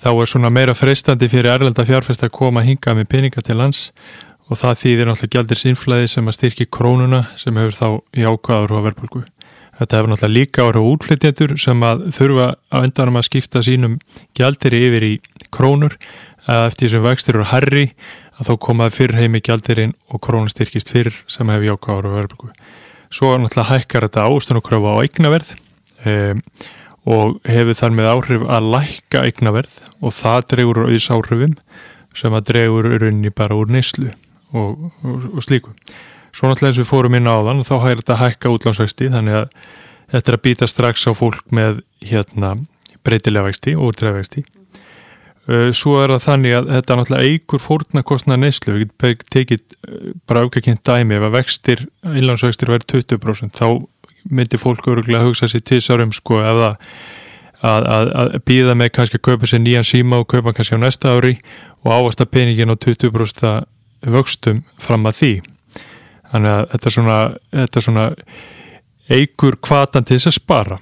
þá 0.00 0.10
er 0.14 0.30
svona 0.32 0.52
meira 0.54 0.74
freistandi 0.76 1.28
fyrir 1.28 1.52
erlenda 1.52 1.84
fjárfest 1.86 2.24
að 2.24 2.32
koma 2.38 2.62
að 2.62 2.72
hinga 2.72 2.96
með 2.96 3.10
peninga 3.12 3.44
til 3.44 3.58
lands 3.60 3.90
og 4.48 4.58
það 4.60 4.80
þýðir 4.82 5.08
náttúrulega 5.10 5.36
gældir 5.36 5.60
sínflæði 5.60 6.08
sem 6.12 6.28
að 6.28 6.38
styrki 6.38 6.66
krónuna 6.72 7.22
sem 7.40 7.60
hefur 7.60 7.76
þá 7.76 7.88
í 8.16 8.26
ákvaður 8.26 8.74
og 8.78 8.84
verðbólgu. 8.88 9.22
Þetta 9.78 9.98
hefur 9.98 10.12
náttúrulega 10.12 10.36
líka 10.38 10.66
ára 10.66 10.82
útflytjendur 10.88 11.54
sem 11.60 11.86
að 11.86 12.04
þurfa 12.16 12.48
að 12.72 12.88
endanum 12.88 13.20
að 13.20 13.28
skipta 13.28 13.62
sínum 13.64 13.96
gældir 14.36 14.76
yfir 14.76 15.08
í 15.08 15.14
krónur 15.54 15.96
eftir 16.50 16.90
sem 16.92 17.04
vextir 17.04 17.38
eru 17.38 17.48
herri 17.52 17.86
að 18.38 18.48
þá 18.48 18.54
komaði 18.66 18.96
fyrr 18.96 19.18
heimi 19.18 19.42
gjaldirinn 19.44 19.96
og 20.12 20.22
krónastyrkist 20.24 20.92
fyrr 20.92 21.12
sem 21.30 21.50
hefur 21.52 21.68
jákáður 21.72 22.08
og 22.08 22.16
verðbruku. 22.18 22.52
Svo 23.12 23.32
náttúrulega 23.36 23.76
hækkar 23.76 24.06
þetta 24.06 24.28
ástunarkröfu 24.30 24.92
á 24.92 25.02
eignaverð 25.02 25.52
um, 26.08 26.40
og 27.12 27.40
hefur 27.48 27.76
þar 27.76 27.96
með 27.98 28.10
áhrif 28.12 28.46
að 28.46 28.70
lækka 28.76 29.24
eignaverð 29.26 29.76
og 30.00 30.16
það 30.16 30.46
dregur 30.54 30.82
auðs 30.86 31.10
áhrifum 31.12 31.58
sem 32.16 32.34
að 32.36 32.48
dregur 32.52 32.88
rauninni 32.94 33.32
bara 33.34 33.58
úr 33.58 33.72
neyslu 33.72 34.12
og, 34.52 34.88
og, 35.02 35.28
og 35.32 35.44
slíku. 35.44 35.74
Svo 36.32 36.48
náttúrulega 36.48 36.72
eins 36.72 36.80
við 36.80 36.88
fórum 36.88 37.16
inn 37.18 37.28
á 37.28 37.36
þann 37.36 37.60
og 37.60 37.68
þá 37.68 37.76
hægir 37.84 38.02
þetta 38.02 38.20
hækka 38.22 38.52
útlánsvexti 38.56 39.10
þannig 39.12 39.40
að 39.42 39.56
þetta 40.14 40.32
er 40.32 40.38
að 40.38 40.44
býta 40.46 40.68
strax 40.70 41.04
á 41.08 41.12
fólk 41.16 41.44
með 41.52 41.82
hérna 42.00 42.54
breytilega 43.04 43.50
vexti 43.50 43.74
og 43.76 43.92
útræðvexti 43.92 44.44
svo 45.74 45.96
er 45.98 46.12
það 46.14 46.26
þannig 46.26 46.52
að 46.54 46.68
þetta 46.70 46.96
náttúrulega 46.98 47.30
eigur 47.30 47.62
fórnarkostna 47.62 48.36
neyslu, 48.38 48.76
við 48.78 49.24
tekið 49.34 49.58
eh, 49.58 50.12
bara 50.28 50.44
afgækjent 50.46 50.84
dæmi. 50.86 51.16
Ef 51.18 51.26
að 51.26 51.34
vextir, 51.34 51.82
innlánsvextir 52.06 52.70
verður 52.70 53.02
20% 53.02 53.58
þá 53.58 53.66
myndir 54.30 54.62
fólk 54.62 54.86
öruglega 54.86 55.24
að 55.24 55.32
hugsa 55.32 55.48
sér 55.50 55.64
tísarum 55.66 56.12
sko 56.14 56.38
það 56.38 56.62
að, 56.68 56.76
að, 57.62 58.12
að 58.20 58.36
býða 58.46 58.76
með 58.78 58.92
kannski 58.94 59.18
að 59.18 59.24
kaupa 59.26 59.50
sér 59.50 59.64
nýjan 59.64 59.86
síma 59.86 60.20
og 60.22 60.28
kaupa 60.30 60.54
kannski 60.54 60.78
á 60.78 60.84
næsta 60.84 61.16
ári 61.16 61.34
og 61.82 61.90
ávasta 61.90 62.28
peningin 62.30 62.70
á 62.70 62.78
20% 62.78 63.66
vöxtum 64.14 64.62
fram 64.78 65.10
að 65.10 65.18
því. 65.18 65.32
Þannig 66.30 66.54
að 66.54 66.64
þetta 66.70 66.88
er 66.88 66.96
svona, 66.96 67.18
svona 67.82 68.06
eigur 69.10 69.58
kvatan 69.58 70.06
til 70.06 70.20
þess 70.20 70.30
að 70.30 70.38
spara 70.38 70.78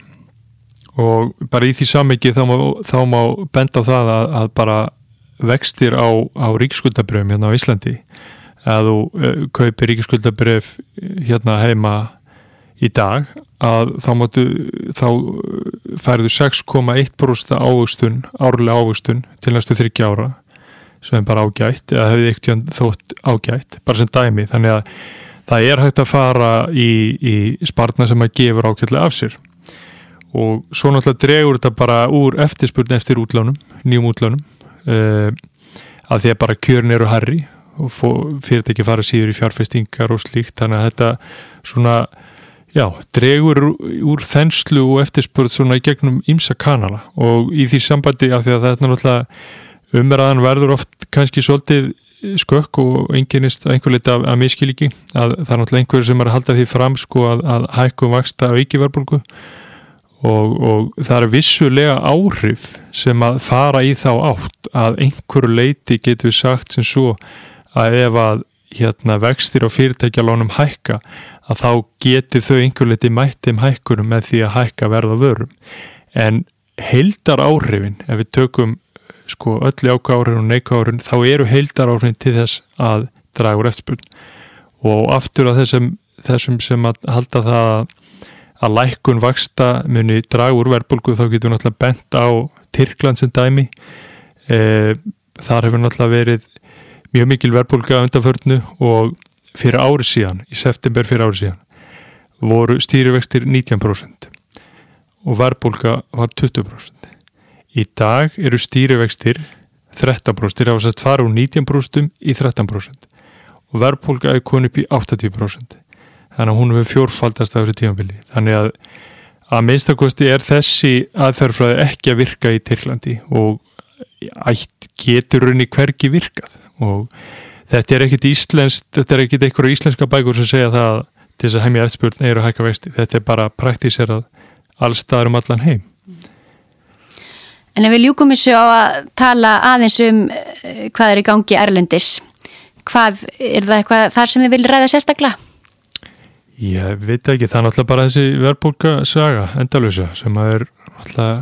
og 1.01 1.35
bara 1.53 1.69
í 1.69 1.75
því 1.77 1.89
samvikið 1.95 2.39
þá, 2.39 2.45
þá 2.87 2.99
má 3.09 3.21
benda 3.55 3.83
á 3.83 3.89
það 3.89 4.13
að, 4.15 4.27
að 4.41 4.51
bara 4.61 4.79
vextir 5.51 5.97
á, 5.97 6.09
á 6.37 6.49
ríksskuldabröfum 6.61 7.33
hérna 7.33 7.53
á 7.53 7.57
Íslandi 7.57 7.97
að 8.69 8.89
þú 8.91 8.97
uh, 9.01 9.45
kaupir 9.57 9.93
ríkisskuldabröf 9.93 10.75
hérna 11.01 11.61
heima 11.65 11.95
í 12.81 12.89
dag 12.93 13.29
að 13.61 13.95
þá 14.01 14.11
máttu 14.17 14.45
þá 14.97 15.07
færðu 16.01 16.31
6,1% 16.33 17.57
ávustun, 17.57 18.23
árlega 18.41 18.79
ávustun 18.81 19.25
til 19.45 19.55
næstu 19.57 19.77
30 19.77 20.07
ára 20.07 20.31
sem 21.05 21.25
bara 21.25 21.45
ágætt 21.45 21.93
eða 21.95 22.09
hefði 22.13 22.31
ekkert 22.35 22.73
þótt 22.77 23.15
ágætt 23.25 23.81
bara 23.85 24.01
sem 24.01 24.09
dæmi. 24.13 24.47
Þannig 24.49 24.79
að 24.79 24.95
það 25.51 25.69
er 25.69 25.85
hægt 25.85 26.03
að 26.03 26.11
fara 26.11 26.51
í, 26.73 26.91
í 27.21 27.37
spartna 27.69 28.09
sem 28.09 28.25
að 28.25 28.35
gefur 28.41 28.71
ákveðlega 28.71 29.07
af 29.09 29.17
sér 29.17 29.37
og 30.31 30.65
svo 30.71 30.93
náttúrulega 30.95 31.23
dregur 31.25 31.59
þetta 31.59 31.73
bara 31.79 32.01
úr 32.15 32.39
eftirspurn 32.45 32.95
eftir 32.95 33.19
útlánum, 33.23 33.57
nýjum 33.85 34.11
útlánum 34.13 34.43
uh, 34.87 35.31
að 36.11 36.25
því 36.25 36.35
að 36.35 36.41
bara 36.43 36.59
kjörn 36.67 36.95
eru 36.95 37.09
harri 37.11 37.41
og 37.81 38.43
fyrirtæki 38.45 38.85
fara 38.85 39.05
síður 39.07 39.33
í 39.33 39.37
fjárfestingar 39.39 40.13
og 40.13 40.21
slíkt. 40.21 40.57
Þannig 40.59 40.81
að 40.81 40.89
þetta 40.89 41.11
svona 41.71 41.95
já, 42.77 42.85
dregur 43.17 43.63
úr 43.71 44.25
þenslu 44.27 44.85
og 44.85 45.03
eftirspurn 45.05 45.53
svona 45.53 45.79
í 45.79 45.85
gegnum 45.85 46.21
ímsa 46.31 46.57
kanala. 46.59 47.05
Og 47.17 47.55
í 47.55 47.67
því 47.71 47.83
sambandi 47.87 48.31
af 48.35 48.45
því 48.45 48.57
að 48.57 48.67
þetta 48.69 48.91
náttúrulega 48.91 50.01
umræðan 50.01 50.45
verður 50.45 50.77
oft 50.77 51.09
kannski 51.15 51.43
svolítið 51.43 51.93
skökk 52.41 52.79
og 52.83 53.15
enginnist 53.17 53.65
einhver 53.67 53.95
lit 53.95 54.09
af, 54.11 54.27
af 54.29 54.37
miskilíki 54.39 54.91
að 55.17 55.39
það 55.39 55.55
er 55.55 55.61
náttúrulega 55.63 55.81
einhver 55.81 56.05
sem 56.05 56.21
er 56.21 56.29
að 56.29 56.37
halda 56.37 56.57
því 56.59 56.67
fram 56.69 56.99
sko 57.01 57.25
að, 57.31 57.43
að 57.55 57.67
hækkum 57.79 58.13
vaksta 58.13 58.51
á 58.53 58.61
íkiverðbólgu 58.61 59.23
og, 60.21 60.55
og 60.61 61.01
það 61.01 61.17
er 61.17 61.33
vissulega 61.33 61.97
áhrif 62.11 62.75
sem 62.97 63.23
að 63.25 63.41
fara 63.45 63.83
í 63.87 63.95
þá 63.97 64.11
átt 64.35 64.71
að 64.77 65.01
einhverju 65.07 65.57
leiti 65.57 66.01
getur 66.03 66.35
sagt 66.35 66.77
sem 66.77 66.87
svo 66.87 67.15
að 67.79 67.99
ef 68.03 68.19
að 68.21 68.43
hérna 68.77 69.17
vextir 69.23 69.65
og 69.67 69.73
fyrirtækjalónum 69.75 70.53
hækka 70.55 71.01
að 71.51 71.63
þá 71.63 71.71
geti 72.05 72.43
þau 72.45 72.59
einhver 72.61 72.91
liti 72.91 73.11
mættum 73.11 73.63
hækkunum 73.63 74.11
með 74.13 74.29
því 74.29 74.43
að 74.47 74.55
hækka 74.59 74.91
verða 74.93 75.17
vörum. 75.19 75.55
En 76.15 76.45
heildar 76.81 77.43
áhrifin 77.43 77.99
ef 78.07 78.21
við 78.21 78.31
tökum 78.37 78.77
sko 79.31 79.59
öll 79.67 79.89
jáka 79.89 80.15
áhrifin 80.15 80.45
og 80.45 80.51
neika 80.51 80.79
áhrifin 80.79 81.03
þá 81.03 81.17
eru 81.33 81.49
heildar 81.51 81.91
áhrifin 81.91 82.19
til 82.19 82.37
þess 82.39 82.63
að 82.79 83.09
draga 83.39 83.63
úr 83.63 83.71
eftirspurn. 83.71 84.05
Og 84.87 85.11
aftur 85.13 85.51
að 85.51 85.63
þessum, 85.65 85.91
þessum 86.23 86.61
sem 86.63 86.87
að 86.89 87.03
halda 87.11 87.43
það 87.47 87.97
að 88.61 88.77
lækkun 88.77 89.23
vaksta 89.23 89.71
muni 89.89 90.21
draga 90.29 90.57
úr 90.57 90.71
verðbólgu 90.75 91.17
þá 91.17 91.25
getur 91.33 91.49
við 91.49 91.55
náttúrulega 91.55 91.81
bent 91.87 92.17
á 92.17 92.29
Tyrkland 92.77 93.21
sem 93.21 93.33
dæmi 93.33 93.67
e, 94.51 94.95
þar 95.41 95.69
hefur 95.69 95.83
náttúrulega 95.83 96.15
verið 96.15 96.47
mjög 97.15 97.31
mikil 97.33 97.53
verðbólga 97.55 98.05
undanförnu 98.05 98.61
og 98.85 99.17
fyrir 99.59 99.81
ári 99.83 100.07
síðan, 100.07 100.45
í 100.47 100.55
september 100.55 101.09
fyrir 101.09 101.27
ári 101.27 101.41
síðan 101.45 101.61
voru 102.41 102.79
stýrivextir 102.81 103.45
19% 103.45 104.29
og 105.29 105.37
verðbólga 105.37 106.01
var 106.17 106.31
20%. 106.33 107.09
Í 107.77 107.85
dag 107.97 108.37
eru 108.41 108.59
stýrivextir 108.59 109.41
13%, 109.97 110.57
þeir 110.57 110.73
hafa 110.73 110.85
sett 110.87 111.03
fara 111.03 111.27
úr 111.27 111.33
19% 111.35 112.09
í 112.21 112.35
13% 112.37 113.09
og 113.71 113.83
verðbólga 113.83 114.35
er 114.35 114.43
konið 114.47 114.71
upp 114.71 114.81
í 114.81 114.87
80%. 114.91 115.77
Þannig 116.37 116.55
að 116.55 116.61
hún 116.61 116.75
hefur 116.75 116.91
fjórfaldast 116.95 117.57
af 117.57 117.65
þessu 117.65 117.79
tímanbili. 117.81 118.19
Þannig 118.31 118.59
að 118.59 118.73
að 119.51 119.67
minnstakosti 119.67 120.29
er 120.31 120.45
þessi 120.47 120.93
aðferðfræði 121.19 121.85
ekki 121.85 122.13
að 122.13 122.21
virka 122.21 122.53
í 122.55 122.61
Tyrklandi 122.63 123.17
og 123.35 123.59
ætt 124.47 124.91
getur 125.01 125.49
raunni 125.49 125.67
hverki 125.67 126.11
virkað 126.13 126.61
og 126.81 127.09
þetta 127.71 127.97
er 127.97 128.05
ekkit 128.07 128.29
íslenskt, 128.31 128.87
þetta 128.95 129.17
er 129.17 129.25
ekkit 129.25 129.47
einhverja 129.49 129.77
íslenska 129.77 130.09
bækur 130.11 130.39
sem 130.39 130.49
segja 130.53 130.71
það 130.75 131.03
til 131.41 131.49
þess 131.49 131.59
að 131.59 131.67
heimja 131.67 131.87
eftirspurn 131.87 132.27
er 132.29 132.39
að 132.39 132.47
hækka 132.47 132.67
vexti. 132.67 132.93
Þetta 132.95 133.17
er 133.17 133.27
bara 133.27 133.47
praktíserað 133.51 134.25
allstaðar 134.81 135.31
um 135.31 135.39
allan 135.41 135.65
heim. 135.65 135.85
En 137.79 137.87
ef 137.87 137.95
við 137.95 138.05
ljúkum 138.05 138.33
þessu 138.35 138.55
á 138.55 138.65
að 138.65 138.97
tala 139.19 139.55
aðeins 139.71 140.01
um 140.05 140.25
uh, 140.27 140.89
hvað 140.95 141.15
er 141.15 141.21
í 141.23 141.27
gangi 141.27 141.59
Erlendis, 141.59 142.09
hvað 142.87 143.25
er 143.39 143.67
það 143.67 143.79
eitthvað 143.79 144.11
þar 144.17 144.33
sem 144.33 144.45
þið 144.45 144.57
vil 144.57 144.67
ræða 144.69 144.91
sérstaklega? 144.93 145.50
Ég 146.61 146.99
veit 147.01 147.25
ekki, 147.25 147.47
það 147.49 147.57
er 147.57 147.65
náttúrulega 147.65 147.89
bara 147.89 148.03
þessi 148.05 148.23
verðbólka 148.43 148.91
saga, 149.09 149.47
endalösa, 149.63 150.11
sem 150.19 150.35
að 150.37 150.51
er 150.59 150.65
náttúrulega 150.99 151.39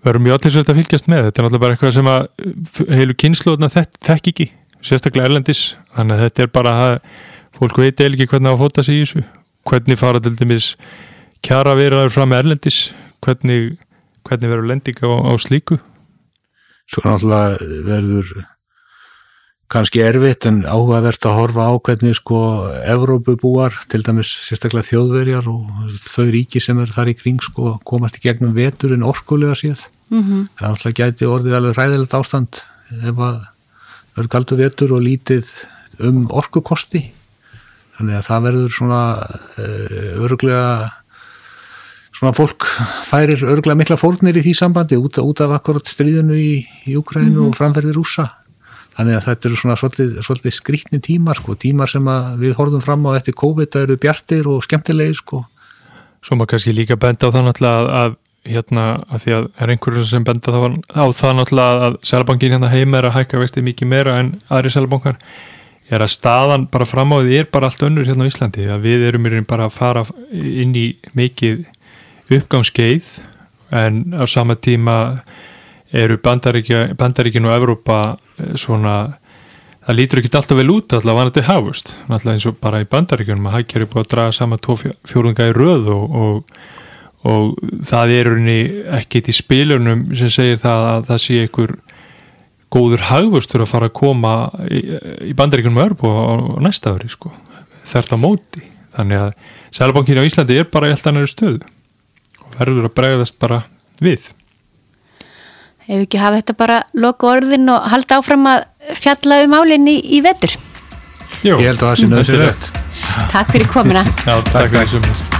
verður 0.00 0.24
mjög 0.24 0.38
allir 0.38 0.54
svolítið 0.54 0.72
að 0.72 0.80
fylgjast 0.80 1.10
með. 1.12 1.26
Þetta 1.28 1.40
er 1.40 1.46
náttúrulega 1.46 1.64
bara 1.64 1.76
eitthvað 1.76 1.94
sem 1.94 2.10
að 2.10 2.96
heilu 2.98 3.16
kynnslóðna 3.22 3.70
þekk 3.70 4.32
ekki, 4.32 4.48
sérstaklega 4.82 5.30
Erlendis, 5.30 5.62
þannig 5.94 6.16
að 6.16 6.24
þetta 6.24 6.42
er 6.42 6.52
bara 6.58 6.74
að 6.88 6.92
fólk 7.60 7.80
veit 7.84 8.02
eða 8.02 8.16
ekki 8.16 8.28
hvernig 8.32 8.50
að 8.50 8.64
fóta 8.64 8.86
sig 8.88 8.98
í 8.98 9.04
þessu, 9.04 9.24
hvernig 9.70 10.02
fara 10.02 10.24
til 10.24 10.34
dæmis 10.40 10.70
kjara 11.46 11.76
verður 11.78 12.14
fram 12.16 12.32
með 12.32 12.42
Erlendis, 12.44 12.80
hvernig, 13.22 13.76
hvernig 14.26 14.54
verður 14.56 14.70
lending 14.72 15.04
á, 15.06 15.10
á 15.22 15.32
slíku? 15.38 15.78
Svo 16.90 17.06
náttúrulega 17.06 17.84
verður 17.86 18.40
kannski 19.70 20.02
erfitt 20.02 20.46
en 20.48 20.64
áhugavert 20.66 21.26
að 21.28 21.36
horfa 21.38 21.68
á 21.70 21.72
hvernig 21.78 22.16
sko 22.18 22.40
Evrópubúar, 22.90 23.76
til 23.90 24.02
dæmis 24.06 24.32
sérstaklega 24.48 24.88
þjóðverjar 24.88 25.46
og 25.50 25.94
þau 26.02 26.26
ríki 26.34 26.62
sem 26.62 26.78
eru 26.82 26.90
þar 26.94 27.12
í 27.12 27.16
kring 27.18 27.42
sko 27.44 27.76
komast 27.86 28.18
í 28.18 28.24
gegnum 28.24 28.56
vetur 28.56 28.96
en 28.96 29.06
orkulega 29.06 29.54
síðan. 29.54 29.86
Mm 30.10 30.22
-hmm. 30.22 30.48
Það 30.58 30.70
náttúrulega 30.74 31.04
gæti 31.04 31.30
orðið 31.30 31.56
alveg 31.56 31.76
ræðilegt 31.78 32.14
ástand 32.18 32.62
ef 32.90 33.16
að 33.16 33.36
verður 34.16 34.32
galdu 34.34 34.56
vetur 34.56 34.92
og 34.92 35.04
lítið 35.06 35.46
um 36.00 36.26
orkukosti. 36.30 37.12
Þannig 37.96 38.16
að 38.16 38.26
það 38.26 38.42
verður 38.42 38.70
svona 38.74 39.02
uh, 39.58 40.24
öruglega 40.24 40.90
svona 42.10 42.34
fólk 42.34 42.66
færir 43.06 43.38
örglega 43.44 43.78
mikla 43.78 43.96
fórnir 43.96 44.36
í 44.36 44.42
því 44.42 44.54
sambandi 44.56 44.96
út, 44.96 45.16
út 45.18 45.40
af 45.40 45.54
akkurat 45.56 45.86
stríðinu 45.86 46.34
í, 46.34 46.66
í 46.86 46.96
Ukrænu 46.96 47.30
mm 47.30 47.36
-hmm. 47.36 47.48
og 47.48 47.56
framferði 47.56 47.94
rúsa 47.94 48.39
þannig 49.00 49.16
að 49.16 49.26
þetta 49.26 49.48
eru 49.48 49.58
svona 49.58 49.76
svolítið, 49.80 50.16
svolítið 50.26 50.56
skrítni 50.56 51.00
tímar 51.04 51.38
sko, 51.40 51.56
tímar 51.56 51.88
sem 51.88 52.08
við 52.40 52.56
horfum 52.58 52.82
fram 52.84 53.06
á 53.08 53.16
eftir 53.16 53.36
COVID 53.40 53.76
að 53.76 53.86
eru 53.86 54.00
bjartir 54.00 54.48
og 54.50 54.64
skemmtilegi 54.66 55.16
sko. 55.22 55.44
Svo 56.20 56.36
maður 56.36 56.54
kannski 56.54 56.74
líka 56.76 56.98
benda 57.00 57.30
á 57.30 57.32
það 57.32 57.46
náttúrulega 57.46 57.78
að, 57.80 57.94
að 58.00 58.18
hérna 58.50 58.84
að 59.08 59.22
því 59.24 59.32
að 59.36 59.46
er 59.60 59.72
einhverjum 59.74 60.06
sem 60.08 60.26
benda 60.26 60.52
á 60.52 61.04
það 61.16 61.34
náttúrulega 61.38 61.88
að 61.88 61.96
Sælabankin 62.10 62.54
hérna 62.56 62.72
heima 62.72 63.00
er 63.00 63.08
að 63.08 63.16
hækka 63.18 63.40
vexti 63.40 63.64
mikið 63.64 63.90
meira 63.90 64.18
en 64.20 64.30
aðri 64.52 64.72
Sælabankar 64.74 65.18
er 65.90 66.04
að 66.04 66.12
staðan 66.14 66.68
bara 66.70 66.88
fram 66.88 67.12
á 67.16 67.18
því 67.20 67.40
er 67.40 67.50
bara 67.52 67.68
allt 67.68 67.84
önnur 67.84 68.08
hérna 68.08 68.28
á 68.28 68.30
Íslandi 68.30 68.68
að 68.70 68.86
við 68.86 69.06
erum 69.10 69.28
bara 69.48 69.68
að 69.68 69.76
fara 69.76 70.04
inn 70.32 70.72
í 70.76 70.86
mikið 71.18 71.64
uppgangskeið 72.36 73.10
en 73.80 74.02
á 74.16 74.24
sama 74.30 74.56
tíma 74.56 74.96
eru 75.90 76.16
bandaríkin 76.22 77.48
og 77.48 77.54
Evrópa 77.56 78.00
svona 78.60 78.96
það 79.86 79.96
lítur 79.96 80.20
ekki 80.20 80.32
alltaf 80.36 80.58
vel 80.58 80.72
út 80.74 80.94
alltaf 80.96 81.16
vanandi 81.16 81.46
hafust 81.46 81.94
alltaf 82.08 82.32
eins 82.34 82.48
og 82.48 82.58
bara 82.62 82.82
í 82.82 82.88
bandaríkunum 82.90 83.48
að 83.50 83.56
hækjar 83.58 83.84
er 83.84 83.90
búin 83.90 84.04
að 84.04 84.12
draga 84.14 84.36
sama 84.36 84.58
tvo 84.60 84.76
fjórunga 84.80 85.48
í 85.50 85.54
röð 85.56 85.90
og, 85.94 86.18
og, 86.22 86.58
og 87.30 87.70
það 87.90 88.16
er 88.18 88.32
ekkit 89.00 89.32
í 89.32 89.36
spilunum 89.36 90.04
sem 90.18 90.32
segir 90.32 90.60
það 90.62 90.88
að 90.90 91.08
það 91.10 91.24
sé 91.26 91.40
einhver 91.44 91.76
góður 92.70 93.06
hafustur 93.08 93.64
að 93.64 93.72
fara 93.72 93.90
að 93.90 93.96
koma 93.98 94.34
í, 94.70 94.82
í 95.30 95.34
bandaríkunum 95.36 95.82
örb 95.82 96.04
og, 96.06 96.20
og 96.54 96.60
næsta 96.62 96.94
ári 96.94 97.10
sko, 97.10 97.32
þert 97.90 98.14
á 98.14 98.18
móti. 98.20 98.62
Þannig 98.94 99.24
að 99.24 99.32
Sælabankin 99.74 100.18
á 100.18 100.26
Íslandi 100.26 100.58
er 100.58 100.68
bara 100.70 100.90
í 100.90 100.94
alltaf 100.94 101.14
næru 101.14 101.30
stöðu 101.30 101.60
verður 102.56 102.88
að 102.88 102.96
bregðast 102.98 103.38
bara 103.42 103.62
við. 104.02 104.26
Ef 105.90 106.04
ekki 106.04 106.20
hafa 106.22 106.38
þetta 106.38 106.54
bara 106.60 106.76
loku 107.02 107.26
orðin 107.26 107.66
og 107.74 107.88
halda 107.90 108.20
áfram 108.20 108.46
að 108.46 108.60
fjalla 109.00 109.40
um 109.46 109.56
álinni 109.58 109.96
í 109.98 110.22
vetur. 110.22 110.54
Jó, 111.42 111.56
ég 111.56 111.66
held 111.66 111.82
að 111.82 111.88
það 111.88 111.98
sé 111.98 112.12
nöðsynlegt. 112.12 112.72
Takk 113.34 113.52
fyrir 113.56 113.74
komina. 113.74 114.06
Já, 114.22 114.38
takk 114.52 114.78
fyrir. 114.78 115.39